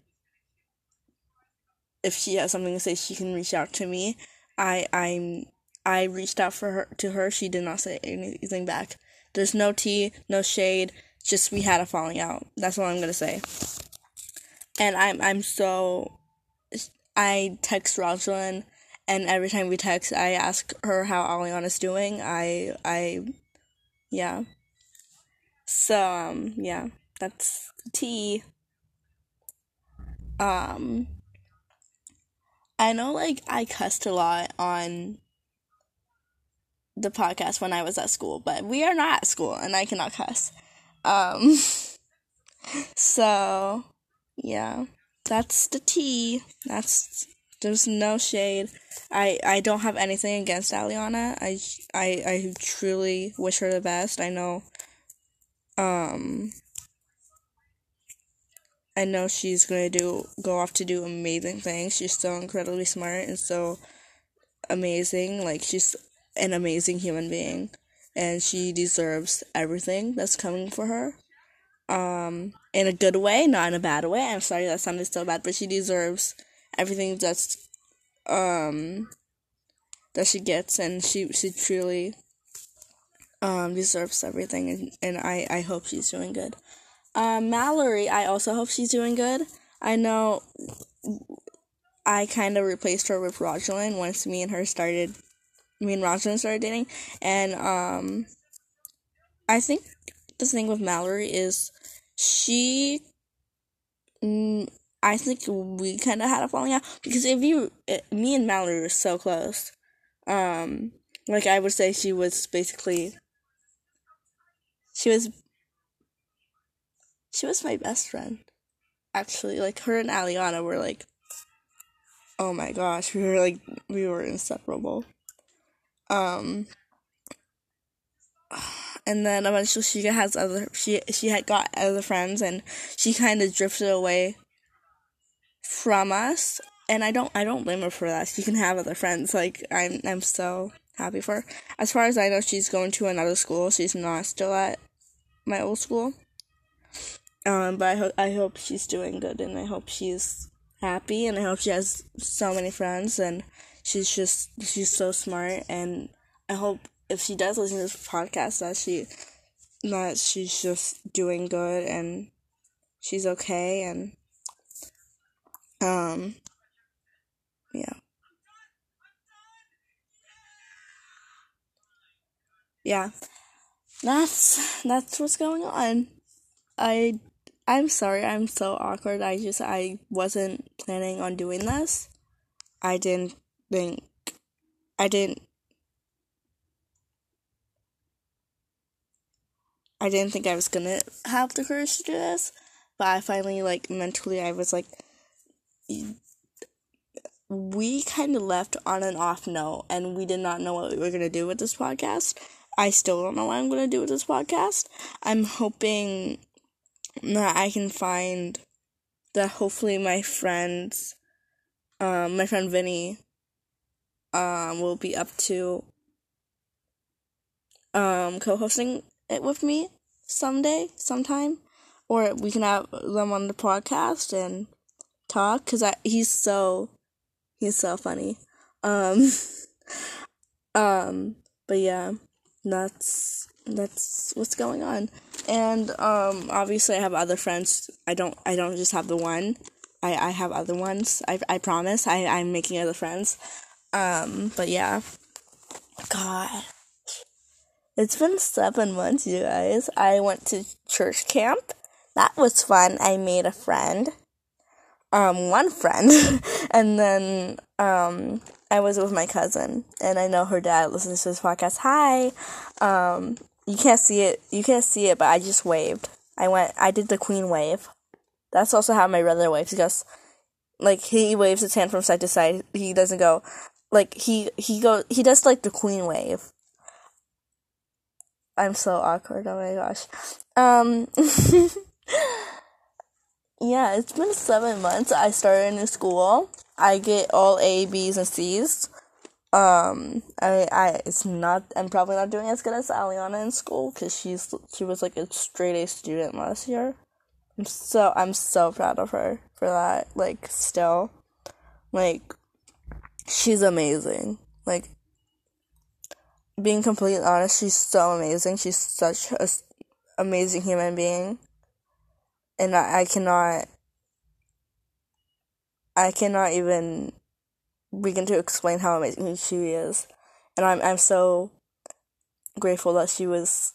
if 2.03 2.15
she 2.15 2.35
has 2.37 2.53
something 2.53 2.75
to 2.75 2.81
say 2.81 2.95
she 2.95 3.15
can 3.15 3.35
reach 3.35 3.55
out 3.55 3.73
to 3.75 3.87
me 3.87 4.17
I 4.59 4.87
I'm 4.93 5.45
I 5.87 6.05
reached 6.05 6.41
out 6.41 6.55
for 6.55 6.71
her 6.71 6.89
to 6.99 7.13
her 7.13 7.31
she 7.31 7.49
did 7.49 7.65
not 7.65 7.81
say 7.81 7.99
anything 8.03 8.65
back 8.65 8.97
there's 9.35 9.55
no 9.55 9.73
tea 9.73 10.13
no 10.29 10.43
shade 10.43 10.93
just 11.25 11.51
we 11.51 11.63
had 11.63 11.81
a 11.81 11.87
falling 11.87 12.21
out. 12.21 12.47
That's 12.57 12.79
all 12.79 12.85
I'm 12.85 13.01
gonna 13.01 13.13
say. 13.13 13.41
And 14.79 14.95
I'm 14.95 15.21
I'm 15.21 15.43
so 15.43 16.19
I 17.17 17.59
text 17.63 17.97
Rosalind 17.99 18.65
and 19.07 19.25
every 19.25 19.49
time 19.49 19.69
we 19.69 19.77
text 19.77 20.13
I 20.13 20.33
ask 20.33 20.73
her 20.83 21.05
how 21.05 21.25
Aliana's 21.27 21.79
doing. 21.79 22.21
I 22.23 22.75
I 22.85 23.27
yeah. 24.11 24.45
So 25.67 26.01
um 26.01 26.55
yeah, 26.57 26.89
that's 27.21 27.73
the 27.85 27.91
tea. 27.91 28.45
Um 30.41 31.09
I 32.79 32.93
know 32.93 33.13
like 33.13 33.43
I 33.47 33.65
cussed 33.65 34.07
a 34.07 34.13
lot 34.13 34.53
on 34.59 35.19
the 36.97 37.11
podcast 37.11 37.61
when 37.61 37.73
I 37.73 37.83
was 37.83 37.99
at 37.99 38.11
school, 38.11 38.41
but 38.41 38.65
we 38.65 38.85
are 38.85 38.95
not 38.95 39.19
at 39.19 39.27
school 39.27 39.55
and 39.55 39.75
I 39.75 39.85
cannot 39.85 40.13
cuss. 40.13 40.53
Um, 41.05 41.57
so, 42.97 43.85
yeah, 44.37 44.87
that's 45.25 45.69
the 45.69 45.81
tea. 45.81 46.43
That's, 46.67 47.27
there's 47.65 47.89
no 47.89 48.19
shade. 48.19 48.69
I, 49.11 49.39
I 49.45 49.61
don't 49.61 49.81
have 49.81 49.97
anything 49.97 50.43
against 50.43 50.73
Aliana. 50.73 51.37
I, 51.41 51.59
I, 51.95 52.23
I 52.27 52.53
truly 52.59 53.35
wish 53.39 53.59
her 53.61 53.73
the 53.73 53.81
best. 53.81 54.21
I 54.21 54.29
know, 54.29 54.63
um, 55.79 56.53
I 58.97 59.07
know 59.07 59.29
she's 59.29 59.65
gonna 59.65 59.89
do, 59.89 60.27
go 60.43 60.59
off 60.59 60.75
to 60.75 60.85
do 60.85 61.05
amazing 61.05 61.61
things. 61.61 61.97
She's 61.97 62.19
so 62.19 62.35
incredibly 62.35 62.85
smart 62.85 63.29
and 63.29 63.39
so, 63.39 63.79
amazing. 64.69 65.43
Like 65.43 65.63
she's 65.63 65.97
an 66.37 66.53
amazing 66.53 66.99
human 66.99 67.31
being 67.31 67.71
and 68.15 68.43
she 68.43 68.73
deserves 68.73 69.43
everything 69.55 70.15
that's 70.15 70.37
coming 70.37 70.71
for 70.71 70.87
her. 70.87 71.15
Um, 71.89 72.53
in 72.75 72.87
a 72.87 72.93
good 72.93 73.17
way, 73.17 73.47
not 73.47 73.69
in 73.69 73.75
a 73.75 73.81
bad 73.81 74.05
way. 74.05 74.21
I'm 74.21 74.41
sorry 74.43 74.67
that 74.67 74.81
sounded 74.81 75.07
so 75.07 75.25
bad, 75.25 75.43
but 75.43 75.55
she 75.55 75.67
deserves 75.67 76.35
everything 76.79 77.17
that's 77.17 77.69
um 78.29 79.09
that 80.15 80.27
she 80.27 80.41
gets 80.41 80.79
and 80.79 81.05
she 81.05 81.29
she 81.33 81.51
truly 81.51 82.15
um 83.43 83.75
deserves 83.75 84.25
everything 84.25 84.71
and, 84.71 84.91
and 85.03 85.19
I, 85.19 85.47
I 85.51 85.61
hope 85.61 85.87
she's 85.87 86.11
doing 86.11 86.33
good. 86.33 86.57
Um 87.15 87.51
Mallory, 87.51 88.09
I 88.09 88.27
also 88.27 88.55
hope 88.55 88.69
she's 88.69 88.91
doing 88.91 89.15
good. 89.15 89.43
I 89.83 89.97
know 89.97 90.43
I 92.07 92.27
kind 92.27 92.59
of 92.59 92.65
replaced 92.65 93.09
her 93.09 93.21
with 93.21 93.41
Rosalind 93.41 93.99
once 93.99 94.27
me 94.27 94.43
and 94.43 94.51
her 94.51 94.65
started 94.65 95.15
me 95.81 95.95
and 95.95 96.03
Rosalind 96.03 96.41
started 96.41 96.61
dating, 96.63 96.87
and 97.21 97.55
um, 97.55 98.27
I 99.49 99.61
think 99.61 99.83
the 100.39 100.47
thing 100.47 100.67
with 100.67 100.81
Mallory 100.81 101.29
is 101.29 101.71
she. 102.17 103.01
I 105.05 105.19
think 105.19 105.43
we 105.47 105.99
kind 105.99 106.23
of 106.23 106.31
had 106.31 106.43
a 106.43 106.49
falling 106.49 106.73
out 106.73 106.83
because 107.03 107.27
if 107.27 107.43
you, 107.43 107.71
it, 107.87 108.07
eh, 108.11 108.15
me 108.15 108.35
and 108.35 108.47
Mallory 108.47 108.81
were 108.81 108.89
so 108.89 109.19
close. 109.19 109.71
Um, 110.27 110.93
like 111.29 111.47
I 111.47 111.61
would 111.61 111.75
say, 111.75 111.93
she 111.93 112.11
was 112.13 112.47
basically. 112.47 113.19
She 114.95 115.11
was. 115.11 115.29
She 117.35 117.47
was 117.47 117.63
my 117.63 117.77
best 117.77 118.09
friend, 118.09 118.39
actually. 119.13 119.61
Like 119.61 119.81
her 119.81 119.99
and 119.99 120.09
Aliana 120.09 120.65
were 120.65 120.79
like. 120.79 121.05
Oh 122.39 122.55
my 122.55 122.73
gosh, 122.73 123.15
we 123.15 123.23
were 123.23 123.39
like 123.39 123.59
we 123.91 124.09
were 124.09 124.23
inseparable. 124.23 125.05
Um, 126.09 126.67
and 129.07 129.27
then 129.27 129.45
eventually 129.45 129.83
she 129.83 130.03
has 130.05 130.35
other 130.35 130.69
she 130.73 131.03
she 131.11 131.29
had 131.29 131.47
got 131.47 131.69
other 131.77 132.03
friends 132.03 132.41
and 132.41 132.63
she 132.97 133.13
kind 133.13 133.43
of 133.43 133.55
drifted 133.55 133.91
away 133.91 134.37
from 135.65 136.13
us 136.13 136.61
and 136.89 137.03
I 137.03 137.11
don't 137.11 137.31
I 137.35 137.45
don't 137.45 137.65
blame 137.65 137.83
her 137.83 137.91
for 137.91 138.09
that. 138.09 138.29
She 138.29 138.43
can 138.43 138.55
have 138.55 138.79
other 138.79 138.95
friends. 138.95 139.35
Like 139.35 139.65
I'm 139.71 140.01
I'm 140.05 140.21
so 140.21 140.73
happy 140.97 141.21
for 141.21 141.37
her. 141.37 141.45
As 141.79 141.93
far 141.93 142.05
as 142.05 142.19
I 142.19 142.29
know, 142.29 142.41
she's 142.41 142.69
going 142.69 142.91
to 142.93 143.07
another 143.07 143.35
school. 143.35 143.71
She's 143.71 143.95
not 143.95 144.27
still 144.27 144.55
at 144.55 144.79
my 145.47 145.61
old 145.61 145.79
school. 145.79 146.15
Um, 147.47 147.77
but 147.77 147.89
I 147.89 147.97
hope 147.97 148.13
I 148.19 148.33
hope 148.33 148.57
she's 148.57 148.87
doing 148.87 149.21
good 149.21 149.41
and 149.41 149.59
I 149.59 149.65
hope 149.65 149.89
she's 149.89 150.49
happy 150.81 151.27
and 151.27 151.39
I 151.39 151.43
hope 151.43 151.61
she 151.61 151.71
has 151.71 152.05
so 152.19 152.55
many 152.55 152.71
friends 152.71 153.19
and 153.19 153.43
she's 153.83 154.15
just 154.15 154.51
she's 154.63 154.91
so 154.91 155.13
smart 155.13 155.65
and 155.69 156.09
I 156.49 156.55
hope 156.55 156.81
if 157.09 157.21
she 157.21 157.35
does 157.35 157.59
listen 157.59 157.77
to 157.79 157.83
this 157.83 158.09
podcast 158.09 158.61
that 158.61 158.77
she 158.77 159.07
that 159.91 160.19
she's 160.19 160.63
just 160.63 161.13
doing 161.13 161.47
good 161.47 161.85
and 161.85 162.29
she's 163.01 163.27
okay 163.27 163.83
and 163.83 164.13
um 165.81 166.35
yeah. 167.75 167.93
Yeah. 172.85 173.11
That's 174.03 174.83
that's 174.83 175.19
what's 175.21 175.37
going 175.37 175.65
on. 175.65 176.09
I 176.79 177.21
i'm 177.69 177.89
sorry 177.89 178.25
i'm 178.25 178.47
so 178.49 178.75
awkward. 178.75 179.23
I 179.23 179.39
just 179.39 179.61
i 179.61 179.99
wasn't 180.11 180.71
planning 180.79 181.21
on 181.21 181.37
doing 181.37 181.61
this. 181.67 182.09
I 182.83 182.99
didn't 182.99 183.37
think 183.73 184.03
I 184.99 185.09
didn't 185.09 185.41
I 190.01 190.09
didn't 190.11 190.33
think 190.33 190.47
I 190.47 190.55
was 190.55 190.69
gonna 190.69 191.01
have 191.27 191.55
the 191.55 191.65
courage 191.65 191.97
to 191.99 192.03
do 192.05 192.13
this, 192.13 192.53
but 192.99 193.09
I 193.09 193.21
finally 193.21 193.63
like 193.63 193.89
mentally 193.91 194.41
I 194.41 194.53
was 194.53 194.73
like 194.73 194.87
we 197.49 198.03
kind 198.03 198.37
of 198.37 198.43
left 198.43 198.77
on 198.87 199.03
an 199.03 199.17
off 199.17 199.47
note 199.47 199.85
and 199.91 200.17
we 200.17 200.25
did 200.27 200.41
not 200.41 200.61
know 200.61 200.75
what 200.75 200.91
we 200.91 200.97
were 200.97 201.11
going 201.11 201.21
to 201.21 201.29
do 201.29 201.47
with 201.47 201.59
this 201.59 201.77
podcast. 201.77 202.39
I 202.77 202.91
still 202.91 203.23
don't 203.23 203.37
know 203.37 203.47
what 203.47 203.57
I'm 203.57 203.69
going 203.69 203.89
to 203.89 203.97
do 203.97 204.01
with 204.01 204.09
this 204.09 204.25
podcast. 204.25 204.87
I'm 205.23 205.45
hoping 205.45 206.39
that 207.23 207.57
I 207.57 207.71
can 207.71 207.91
find 207.91 208.59
that 209.35 209.51
hopefully 209.51 209.99
my 209.99 210.23
friends 210.23 211.15
um 212.01 212.37
my 212.37 212.47
friend 212.47 212.71
Vinny 212.71 213.19
um, 214.35 214.81
will 214.81 214.97
be 214.97 215.15
up 215.15 215.35
to 215.37 215.85
um, 217.95 218.41
co-hosting 218.41 219.05
it 219.31 219.43
with 219.43 219.63
me 219.63 219.89
someday, 220.27 220.89
sometime, 220.97 221.59
or 222.09 222.35
we 222.35 222.51
can 222.51 222.63
have 222.63 222.91
them 222.91 223.33
on 223.33 223.47
the 223.47 223.55
podcast 223.55 224.33
and 224.33 224.67
talk 225.35 225.65
because 225.65 225.83
he's 226.05 226.29
so 226.29 226.89
he's 227.59 227.77
so 227.77 227.97
funny. 227.97 228.37
Um, 228.83 229.31
um, 230.75 231.37
but 231.67 231.79
yeah, 231.79 232.13
that's 232.65 233.49
that's 233.67 234.33
what's 234.37 234.55
going 234.55 234.83
on, 234.83 235.11
and 235.49 235.91
um, 235.99 236.49
obviously 236.51 236.97
I 236.97 237.01
have 237.01 237.15
other 237.15 237.37
friends. 237.37 237.91
I 238.07 238.15
don't 238.15 238.37
I 238.47 238.57
don't 238.57 238.77
just 238.77 238.93
have 238.93 239.09
the 239.09 239.17
one. 239.17 239.57
I, 240.03 240.29
I 240.29 240.31
have 240.31 240.53
other 240.53 240.75
ones. 240.75 241.23
I, 241.27 241.41
I 241.49 241.57
promise. 241.57 242.07
I, 242.07 242.27
I'm 242.27 242.53
making 242.53 242.79
other 242.79 242.93
friends. 242.93 243.39
Um, 243.95 244.53
but 244.55 244.69
yeah. 244.69 245.01
God. 246.11 246.65
It's 247.97 248.17
been 248.17 248.39
seven 248.39 248.93
months, 248.93 249.27
you 249.27 249.41
guys. 249.41 249.89
I 249.97 250.21
went 250.21 250.45
to 250.47 250.67
church 250.87 251.27
camp. 251.27 251.73
That 252.17 252.37
was 252.37 252.63
fun. 252.63 252.99
I 253.01 253.17
made 253.17 253.47
a 253.47 253.53
friend. 253.53 254.11
Um, 255.15 255.49
one 255.49 255.71
friend. 255.71 256.11
and 256.73 256.99
then, 256.99 257.59
um, 257.79 258.41
I 258.71 258.81
was 258.81 258.99
with 258.99 259.13
my 259.13 259.27
cousin. 259.27 259.85
And 260.01 260.19
I 260.19 260.27
know 260.27 260.45
her 260.45 260.61
dad 260.61 260.91
listens 260.91 261.23
to 261.23 261.31
this 261.31 261.41
podcast. 261.41 261.79
Hi. 261.79 262.33
Um, 262.81 263.37
you 263.67 263.77
can't 263.77 264.01
see 264.01 264.23
it. 264.23 264.43
You 264.51 264.65
can't 264.65 264.85
see 264.85 265.07
it, 265.07 265.19
but 265.19 265.29
I 265.29 265.39
just 265.39 265.65
waved. 265.65 266.09
I 266.37 266.49
went, 266.49 266.73
I 266.79 266.91
did 266.91 267.09
the 267.09 267.19
queen 267.19 267.49
wave. 267.49 267.89
That's 268.53 268.75
also 268.75 268.93
how 268.93 269.07
my 269.07 269.23
brother 269.23 269.51
waves 269.51 269.71
He 269.71 269.77
goes, 269.77 270.05
like, 270.81 271.01
he 271.01 271.37
waves 271.37 271.61
his 271.61 271.75
hand 271.75 271.91
from 271.91 272.03
side 272.03 272.21
to 272.21 272.29
side. 272.29 272.65
He 272.73 272.93
doesn't 272.93 273.19
go, 273.19 273.43
like 273.95 274.15
he 274.15 274.51
he 274.59 274.81
go 274.81 275.05
he 275.09 275.23
does 275.23 275.47
like 275.47 275.63
the 275.63 275.71
queen 275.71 276.05
wave. 276.05 276.53
I'm 278.57 278.75
so 278.75 278.97
awkward. 278.97 279.47
Oh 279.47 279.57
my 279.57 279.75
gosh. 279.75 280.07
Um 280.57 281.09
Yeah, 283.71 283.97
it's 283.97 284.13
been 284.13 284.33
7 284.35 284.83
months. 284.83 285.13
I 285.13 285.31
started 285.31 285.73
a 285.73 285.77
new 285.77 285.87
school. 285.87 286.51
I 286.77 286.99
get 286.99 287.31
all 287.33 287.59
A, 287.61 287.87
B's 287.87 288.17
and 288.17 288.29
C's. 288.29 288.89
Um 289.53 290.23
I 290.43 290.67
I 290.73 291.01
it's 291.07 291.25
not 291.25 291.63
I'm 291.77 291.89
probably 291.89 292.17
not 292.17 292.31
doing 292.31 292.49
as 292.49 292.61
good 292.61 292.75
as 292.75 292.91
Aliana 292.91 293.43
in 293.45 293.53
school 293.53 293.93
cuz 293.93 294.19
she's 294.19 294.53
she 294.77 294.85
was 294.85 295.01
like 295.01 295.17
a 295.17 295.33
straight 295.33 295.81
A 295.83 295.87
student 295.87 296.35
last 296.35 296.67
year. 296.67 296.95
I'm 297.57 297.65
so 297.65 298.13
I'm 298.17 298.35
so 298.35 298.73
proud 298.73 298.99
of 298.99 299.11
her 299.11 299.41
for 299.55 299.69
that. 299.69 300.09
Like 300.17 300.49
still 300.51 301.11
like 301.93 302.35
she's 303.29 303.63
amazing. 303.63 304.39
Like, 304.67 304.89
being 306.61 306.83
completely 306.83 307.25
honest, 307.25 307.61
she's 307.61 307.75
so 307.75 308.13
amazing. 308.13 308.57
She's 308.57 308.77
such 308.77 309.33
a 309.33 309.49
amazing 310.19 310.63
human 310.63 310.95
being. 310.95 311.39
And 312.59 312.75
I, 312.75 313.01
I 313.01 313.05
cannot, 313.05 313.67
I 315.97 316.13
cannot 316.13 316.53
even 316.53 317.13
begin 318.01 318.27
to 318.27 318.39
explain 318.39 318.81
how 318.81 318.97
amazing 318.97 319.37
she 319.37 319.71
is. 319.71 320.07
And 320.57 320.65
I'm, 320.65 320.81
I'm 320.83 320.99
so 320.99 321.51
grateful 322.59 322.95
that 322.95 323.11
she 323.11 323.27
was 323.27 323.73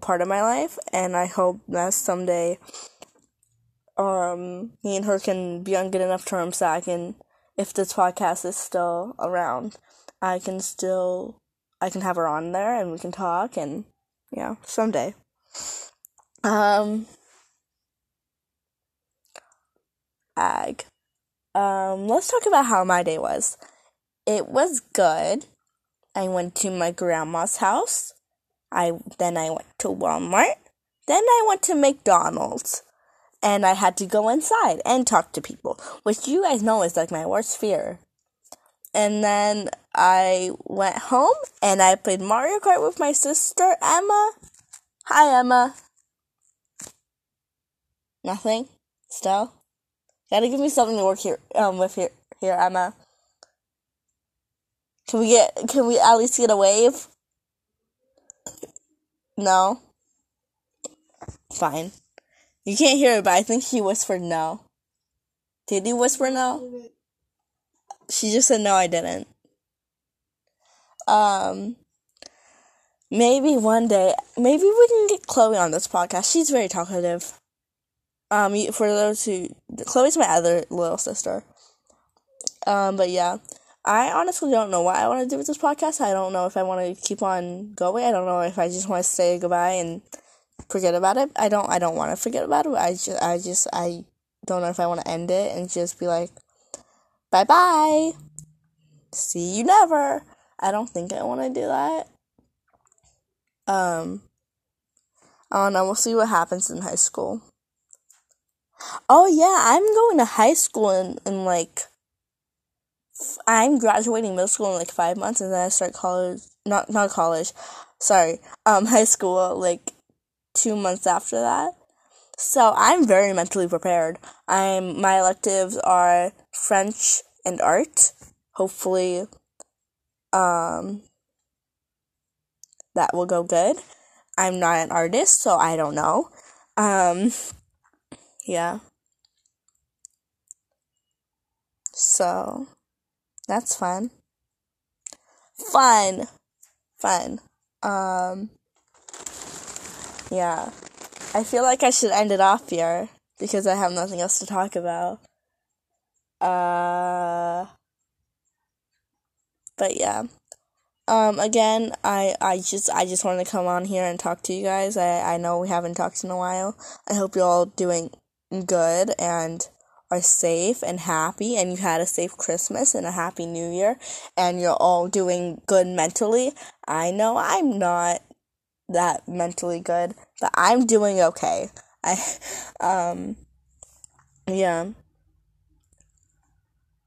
part 0.00 0.20
of 0.20 0.28
my 0.28 0.42
life. 0.42 0.78
And 0.92 1.16
I 1.16 1.26
hope 1.26 1.60
that 1.68 1.94
someday, 1.94 2.58
um, 3.96 4.72
me 4.84 4.96
and 4.96 5.04
her 5.06 5.18
can 5.18 5.62
be 5.62 5.76
on 5.76 5.90
good 5.90 6.02
enough 6.02 6.24
terms 6.24 6.58
that 6.58 6.70
I 6.70 6.80
can 6.80 7.14
if 7.58 7.74
this 7.74 7.92
podcast 7.92 8.44
is 8.44 8.56
still 8.56 9.16
around, 9.18 9.76
I 10.22 10.38
can 10.38 10.60
still 10.60 11.42
I 11.80 11.90
can 11.90 12.00
have 12.00 12.16
her 12.16 12.26
on 12.26 12.52
there 12.52 12.80
and 12.80 12.92
we 12.92 12.98
can 12.98 13.12
talk 13.12 13.56
and 13.56 13.84
yeah, 14.30 14.54
someday. 14.62 15.14
Um 16.44 17.06
ag. 20.38 20.84
Um 21.54 22.06
let's 22.08 22.30
talk 22.30 22.46
about 22.46 22.66
how 22.66 22.84
my 22.84 23.02
day 23.02 23.18
was. 23.18 23.56
It 24.26 24.48
was 24.48 24.80
good. 24.92 25.46
I 26.14 26.28
went 26.28 26.54
to 26.56 26.70
my 26.70 26.90
grandma's 26.90 27.56
house. 27.58 28.12
I 28.70 28.92
then 29.18 29.36
I 29.36 29.50
went 29.50 29.66
to 29.80 29.88
Walmart. 29.88 30.56
Then 31.06 31.22
I 31.24 31.44
went 31.48 31.62
to 31.62 31.74
McDonald's 31.74 32.82
and 33.42 33.64
I 33.66 33.74
had 33.74 33.96
to 33.98 34.06
go 34.06 34.28
inside 34.28 34.80
and 34.84 35.06
talk 35.06 35.32
to 35.32 35.40
people, 35.40 35.78
which 36.02 36.28
you 36.28 36.42
guys 36.42 36.62
know 36.62 36.82
is 36.82 36.96
like 36.96 37.10
my 37.10 37.24
worst 37.26 37.58
fear. 37.58 37.98
and 38.94 39.22
then 39.22 39.68
I 39.94 40.50
went 40.64 40.98
home 41.12 41.34
and 41.62 41.82
I 41.82 41.94
played 41.94 42.20
Mario 42.20 42.58
Kart 42.58 42.82
with 42.84 42.98
my 42.98 43.12
sister 43.12 43.76
Emma. 43.82 44.32
Hi 45.06 45.38
Emma. 45.40 45.74
Nothing. 48.24 48.68
Still. 49.08 49.57
Gotta 50.30 50.48
give 50.48 50.60
me 50.60 50.68
something 50.68 50.96
to 50.96 51.04
work 51.04 51.20
here 51.20 51.38
um 51.54 51.78
with 51.78 51.94
here 51.94 52.10
here 52.40 52.52
Emma. 52.52 52.94
Can 55.08 55.20
we 55.20 55.28
get 55.28 55.56
can 55.68 55.86
we 55.86 55.98
at 55.98 56.16
least 56.16 56.36
get 56.36 56.50
a 56.50 56.56
wave? 56.56 57.06
No. 59.36 59.80
Fine. 61.52 61.92
You 62.64 62.76
can't 62.76 62.98
hear 62.98 63.18
it, 63.18 63.24
but 63.24 63.32
I 63.32 63.42
think 63.42 63.62
she 63.62 63.80
whispered 63.80 64.20
no. 64.20 64.60
Did 65.66 65.86
he 65.86 65.92
whisper 65.92 66.30
no? 66.30 66.90
She 68.10 68.30
just 68.30 68.48
said 68.48 68.60
no, 68.60 68.74
I 68.74 68.86
didn't. 68.86 69.28
Um, 71.06 71.76
maybe 73.10 73.56
one 73.56 73.88
day, 73.88 74.14
maybe 74.36 74.64
we 74.64 74.88
can 74.88 75.06
get 75.08 75.26
Chloe 75.26 75.56
on 75.56 75.70
this 75.70 75.88
podcast. 75.88 76.30
She's 76.30 76.50
very 76.50 76.68
talkative. 76.68 77.37
Um, 78.30 78.54
for 78.72 78.88
those 78.88 79.24
who, 79.24 79.48
Chloe's 79.86 80.16
my 80.16 80.26
other 80.26 80.64
little 80.70 80.98
sister. 80.98 81.44
Um, 82.66 82.96
but 82.96 83.08
yeah, 83.08 83.38
I 83.84 84.12
honestly 84.12 84.50
don't 84.50 84.70
know 84.70 84.82
what 84.82 84.96
I 84.96 85.08
want 85.08 85.22
to 85.22 85.28
do 85.28 85.38
with 85.38 85.46
this 85.46 85.56
podcast. 85.56 86.02
I 86.02 86.12
don't 86.12 86.32
know 86.34 86.46
if 86.46 86.56
I 86.56 86.62
want 86.62 86.94
to 86.94 87.02
keep 87.02 87.22
on 87.22 87.72
going. 87.72 88.04
I 88.04 88.10
don't 88.10 88.26
know 88.26 88.40
if 88.40 88.58
I 88.58 88.68
just 88.68 88.88
want 88.88 89.02
to 89.02 89.10
say 89.10 89.38
goodbye 89.38 89.72
and 89.72 90.02
forget 90.68 90.94
about 90.94 91.16
it. 91.16 91.30
I 91.36 91.48
don't. 91.48 91.68
I 91.70 91.78
don't 91.78 91.96
want 91.96 92.10
to 92.12 92.16
forget 92.16 92.44
about 92.44 92.66
it. 92.66 92.74
I 92.74 92.92
just. 92.92 93.22
I 93.22 93.38
just. 93.38 93.66
I 93.72 94.04
don't 94.44 94.60
know 94.60 94.68
if 94.68 94.80
I 94.80 94.86
want 94.86 95.00
to 95.00 95.08
end 95.08 95.30
it 95.30 95.56
and 95.56 95.70
just 95.70 95.98
be 95.98 96.06
like, 96.06 96.30
bye 97.30 97.44
bye. 97.44 98.12
See 99.12 99.56
you 99.56 99.64
never. 99.64 100.22
I 100.60 100.70
don't 100.70 100.90
think 100.90 101.12
I 101.12 101.22
want 101.22 101.40
to 101.40 101.60
do 101.60 101.66
that. 101.66 102.08
Um, 103.66 104.22
I 105.50 105.64
don't 105.64 105.72
know. 105.72 105.84
We'll 105.84 105.94
see 105.94 106.14
what 106.14 106.28
happens 106.28 106.70
in 106.70 106.82
high 106.82 106.96
school. 106.96 107.42
Oh 109.08 109.26
yeah, 109.26 109.72
I'm 109.72 109.82
going 109.82 110.18
to 110.18 110.24
high 110.24 110.54
school 110.54 110.90
in, 110.90 111.18
in 111.26 111.44
like 111.44 111.82
I'm 113.46 113.78
graduating 113.78 114.32
middle 114.32 114.48
school 114.48 114.72
in 114.72 114.78
like 114.78 114.90
five 114.90 115.16
months, 115.16 115.40
and 115.40 115.52
then 115.52 115.66
I 115.66 115.68
start 115.68 115.92
college. 115.92 116.42
Not 116.64 116.90
not 116.90 117.10
college, 117.10 117.52
sorry. 118.00 118.40
Um, 118.66 118.86
high 118.94 119.04
school 119.04 119.58
like 119.58 119.92
two 120.54 120.76
months 120.76 121.06
after 121.06 121.40
that. 121.40 121.72
So 122.36 122.72
I'm 122.76 123.06
very 123.06 123.32
mentally 123.32 123.66
prepared. 123.66 124.18
I'm 124.46 125.00
my 125.00 125.18
electives 125.18 125.76
are 125.78 126.32
French 126.52 127.22
and 127.44 127.60
art. 127.60 128.12
Hopefully, 128.52 129.26
um, 130.32 131.02
that 132.94 133.10
will 133.12 133.26
go 133.26 133.42
good. 133.42 133.76
I'm 134.36 134.60
not 134.60 134.76
an 134.76 134.92
artist, 134.92 135.42
so 135.42 135.56
I 135.56 135.76
don't 135.76 135.96
know. 135.96 136.30
Um, 136.76 137.32
yeah. 138.48 138.78
So, 141.92 142.66
that's 143.46 143.76
fun. 143.76 144.10
Fun. 145.70 146.26
Fun. 146.98 147.40
Um, 147.82 148.50
yeah. 150.30 150.70
I 151.34 151.44
feel 151.44 151.62
like 151.62 151.82
I 151.82 151.90
should 151.90 152.10
end 152.10 152.32
it 152.32 152.40
off 152.40 152.70
here 152.70 153.08
because 153.38 153.66
I 153.66 153.74
have 153.74 153.92
nothing 153.92 154.20
else 154.20 154.38
to 154.38 154.46
talk 154.46 154.76
about. 154.76 155.20
Uh, 156.40 157.66
but 159.76 159.98
yeah. 159.98 160.24
Um, 161.06 161.38
again, 161.38 161.92
I, 162.04 162.34
I 162.40 162.58
just 162.58 162.90
I 162.90 163.06
just 163.06 163.24
wanted 163.24 163.44
to 163.44 163.50
come 163.50 163.66
on 163.66 163.86
here 163.86 164.04
and 164.04 164.20
talk 164.20 164.42
to 164.42 164.52
you 164.52 164.62
guys. 164.62 164.96
I, 164.96 165.34
I 165.34 165.36
know 165.38 165.58
we 165.58 165.68
haven't 165.68 165.94
talked 165.94 166.22
in 166.22 166.30
a 166.30 166.36
while. 166.36 166.76
I 167.08 167.14
hope 167.14 167.34
you're 167.34 167.44
all 167.44 167.66
doing 167.66 168.10
good 168.66 169.12
and 169.18 169.68
are 170.10 170.22
safe 170.22 170.82
and 170.82 171.00
happy 171.00 171.56
and 171.56 171.70
you 171.70 171.76
had 171.76 172.00
a 172.00 172.06
safe 172.06 172.36
Christmas 172.36 172.94
and 172.94 173.06
a 173.06 173.10
happy 173.10 173.44
new 173.44 173.70
year 173.70 173.98
and 174.36 174.60
you're 174.60 174.72
all 174.72 175.08
doing 175.08 175.60
good 175.66 175.86
mentally. 175.86 176.52
I 176.86 177.10
know 177.10 177.36
I'm 177.36 177.78
not 177.78 178.22
that 178.88 179.28
mentally 179.28 179.80
good, 179.80 180.14
but 180.40 180.50
I'm 180.54 180.86
doing 180.86 181.20
okay. 181.20 181.68
I 182.02 182.16
um 182.80 183.36
yeah. 184.46 184.86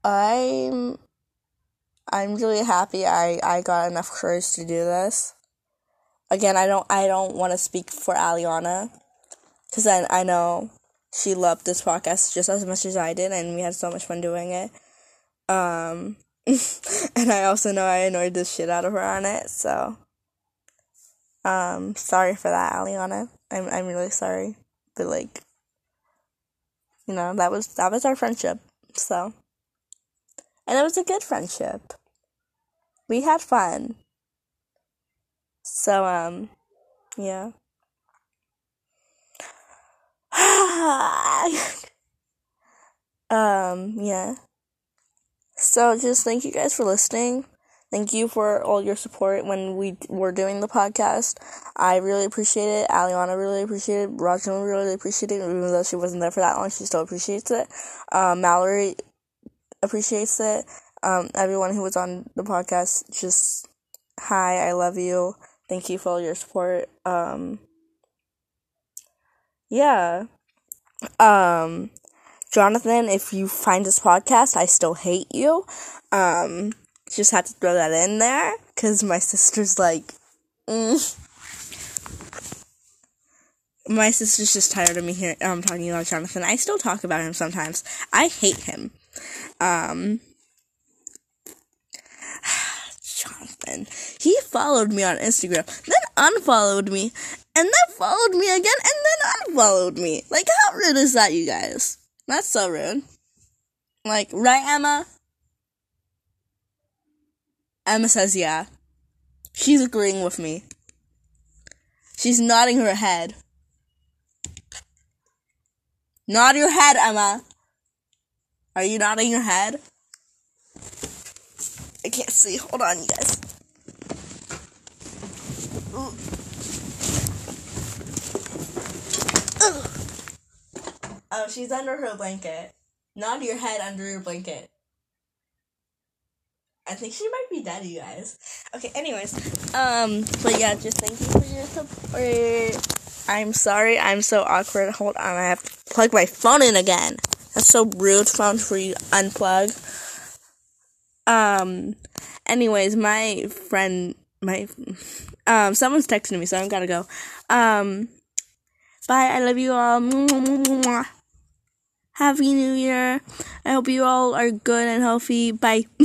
I'm 0.04 0.98
I'm 2.12 2.34
really 2.34 2.64
happy 2.64 3.06
I, 3.06 3.40
I 3.42 3.62
got 3.62 3.90
enough 3.90 4.10
courage 4.10 4.52
to 4.52 4.62
do 4.62 4.84
this. 4.84 5.34
Again, 6.30 6.56
I 6.56 6.66
don't 6.66 6.86
I 6.88 7.08
don't 7.08 7.34
want 7.34 7.52
to 7.52 7.58
speak 7.58 7.90
for 7.90 8.14
Aliana 8.14 8.90
cuz 9.72 9.84
then 9.84 10.06
I 10.08 10.22
know 10.22 10.70
she 11.14 11.34
loved 11.34 11.66
this 11.66 11.82
podcast 11.82 12.34
just 12.34 12.48
as 12.48 12.64
much 12.64 12.84
as 12.84 12.96
I 12.96 13.14
did 13.14 13.32
and 13.32 13.54
we 13.54 13.60
had 13.62 13.74
so 13.74 13.90
much 13.90 14.04
fun 14.04 14.20
doing 14.20 14.50
it. 14.50 14.70
Um 15.48 16.16
and 17.16 17.32
I 17.32 17.44
also 17.44 17.72
know 17.72 17.84
I 17.84 17.98
annoyed 17.98 18.34
the 18.34 18.44
shit 18.44 18.68
out 18.68 18.84
of 18.84 18.92
her 18.92 19.00
on 19.00 19.24
it, 19.24 19.48
so 19.50 19.96
um 21.44 21.94
sorry 21.96 22.34
for 22.34 22.48
that, 22.50 22.72
Aliana. 22.72 23.28
I'm 23.50 23.68
I'm 23.68 23.86
really 23.86 24.10
sorry. 24.10 24.56
But 24.96 25.06
like 25.06 25.42
you 27.06 27.14
know, 27.14 27.34
that 27.34 27.50
was 27.50 27.74
that 27.74 27.92
was 27.92 28.04
our 28.04 28.16
friendship. 28.16 28.58
So 28.94 29.32
and 30.66 30.78
it 30.78 30.82
was 30.82 30.96
a 30.96 31.04
good 31.04 31.22
friendship. 31.22 31.94
We 33.08 33.22
had 33.22 33.40
fun. 33.40 33.96
So, 35.62 36.04
um, 36.04 36.50
yeah. 37.16 37.50
um, 43.30 43.94
yeah. 43.98 44.34
So, 45.56 45.98
just 45.98 46.24
thank 46.24 46.44
you 46.44 46.52
guys 46.52 46.74
for 46.74 46.84
listening. 46.84 47.46
Thank 47.92 48.14
you 48.14 48.26
for 48.26 48.64
all 48.64 48.82
your 48.82 48.96
support 48.96 49.44
when 49.44 49.76
we 49.76 49.98
were 50.08 50.32
doing 50.32 50.60
the 50.60 50.68
podcast. 50.68 51.36
I 51.76 51.96
really 51.96 52.24
appreciate 52.24 52.84
it. 52.84 52.88
Aliana 52.88 53.36
really 53.36 53.62
appreciated 53.62 54.10
it. 54.10 54.16
Rajana 54.16 54.66
really 54.66 54.94
appreciated 54.94 55.42
it. 55.42 55.44
Even 55.44 55.60
though 55.60 55.82
she 55.82 55.96
wasn't 55.96 56.22
there 56.22 56.30
for 56.30 56.40
that 56.40 56.56
long, 56.56 56.70
she 56.70 56.86
still 56.86 57.02
appreciates 57.02 57.50
it. 57.50 57.68
Um, 58.10 58.40
Mallory 58.40 58.96
appreciates 59.82 60.40
it. 60.40 60.64
Um, 61.02 61.28
everyone 61.34 61.74
who 61.74 61.82
was 61.82 61.96
on 61.96 62.30
the 62.34 62.44
podcast, 62.44 63.20
just 63.20 63.68
hi, 64.18 64.68
I 64.68 64.72
love 64.72 64.96
you. 64.96 65.34
Thank 65.68 65.90
you 65.90 65.98
for 65.98 66.12
all 66.12 66.20
your 66.20 66.34
support. 66.34 66.88
Um, 67.04 67.58
yeah. 69.72 70.24
Um, 71.18 71.90
Jonathan, 72.52 73.08
if 73.08 73.32
you 73.32 73.48
find 73.48 73.86
this 73.86 73.98
podcast, 73.98 74.54
I 74.54 74.66
still 74.66 74.92
hate 74.92 75.28
you. 75.32 75.64
Um, 76.12 76.74
just 77.10 77.30
had 77.30 77.46
to 77.46 77.54
throw 77.54 77.72
that 77.72 77.90
in 77.90 78.18
there 78.18 78.52
because 78.74 79.02
my 79.02 79.18
sister's 79.18 79.78
like, 79.78 80.04
mm. 80.68 81.16
my 83.88 84.10
sister's 84.10 84.52
just 84.52 84.72
tired 84.72 84.98
of 84.98 85.04
me 85.04 85.14
here. 85.14 85.36
Um, 85.42 85.62
talking 85.62 85.88
about 85.88 86.04
Jonathan. 86.04 86.42
I 86.42 86.56
still 86.56 86.76
talk 86.76 87.02
about 87.02 87.22
him 87.22 87.32
sometimes. 87.32 87.82
I 88.12 88.28
hate 88.28 88.60
him. 88.60 88.90
Um, 89.58 90.20
Jonathan. 93.02 93.86
He 94.20 94.36
followed 94.42 94.92
me 94.92 95.02
on 95.02 95.16
Instagram, 95.16 95.64
then 95.86 95.96
unfollowed 96.18 96.92
me, 96.92 97.12
and 97.56 97.66
then 97.66 97.96
followed 97.96 98.32
me 98.32 98.48
again, 98.48 98.72
and 98.78 98.94
then 99.04 99.32
unfollowed 99.48 99.98
me. 99.98 100.24
Like, 100.30 100.46
how 100.48 100.74
rude 100.74 100.96
is 100.96 101.12
that, 101.14 101.32
you 101.32 101.46
guys? 101.46 101.98
That's 102.26 102.48
so 102.48 102.68
rude. 102.68 103.02
Like, 104.04 104.30
right, 104.32 104.64
Emma? 104.66 105.06
Emma 107.86 108.08
says, 108.08 108.34
yeah. 108.36 108.66
She's 109.52 109.84
agreeing 109.84 110.22
with 110.22 110.38
me. 110.38 110.64
She's 112.16 112.40
nodding 112.40 112.78
her 112.78 112.94
head. 112.94 113.34
Nod 116.28 116.56
your 116.56 116.70
head, 116.70 116.96
Emma. 116.96 117.42
Are 118.76 118.84
you 118.84 118.98
nodding 118.98 119.30
your 119.30 119.42
head? 119.42 119.80
I 122.04 122.08
can't 122.08 122.30
see. 122.30 122.56
Hold 122.56 122.80
on, 122.80 123.00
you 123.00 123.06
guys. 123.08 123.41
Oh, 131.34 131.46
she's 131.48 131.72
under 131.72 131.96
her 131.96 132.16
blanket. 132.16 132.74
Nod 133.14 133.42
your 133.42 133.56
head 133.56 133.80
under 133.80 134.08
your 134.08 134.20
blanket. 134.20 134.70
I 136.88 136.94
think 136.94 137.12
she 137.12 137.28
might 137.28 137.46
be 137.50 137.62
dead, 137.62 137.84
you 137.84 138.00
guys. 138.00 138.38
Okay, 138.74 138.90
anyways. 138.94 139.34
Um, 139.74 140.22
but 140.42 140.58
yeah, 140.58 140.74
just 140.74 140.98
thank 140.98 141.12
you 141.12 141.26
for 141.26 141.54
your 141.54 141.64
support. 141.64 143.28
I'm 143.28 143.52
sorry, 143.52 143.98
I'm 143.98 144.20
so 144.20 144.42
awkward. 144.42 144.92
Hold 144.94 145.16
on, 145.16 145.36
I 145.36 145.44
have 145.44 145.62
to 145.62 145.94
plug 145.94 146.12
my 146.12 146.26
phone 146.26 146.62
in 146.62 146.74
again. 146.74 147.16
That's 147.54 147.68
so 147.68 147.84
rude. 147.96 148.28
Phone 148.28 148.58
for 148.58 148.76
you 148.76 148.94
unplug. 149.10 149.70
Um, 151.26 151.94
anyways, 152.46 152.96
my 152.96 153.46
friend, 153.48 154.16
my, 154.40 154.66
um, 155.46 155.74
someone's 155.74 156.08
texting 156.08 156.40
me, 156.40 156.46
so 156.46 156.58
I've 156.58 156.68
gotta 156.68 156.88
go. 156.88 157.06
Um, 157.48 158.08
bye. 159.06 159.30
I 159.32 159.40
love 159.40 159.58
you 159.58 159.72
all. 159.72 160.00
Happy 162.12 162.52
New 162.54 162.74
Year. 162.74 163.20
I 163.64 163.72
hope 163.72 163.88
you 163.88 164.04
all 164.04 164.34
are 164.34 164.50
good 164.50 164.86
and 164.88 165.02
healthy. 165.02 165.52
Bye. 165.52 165.86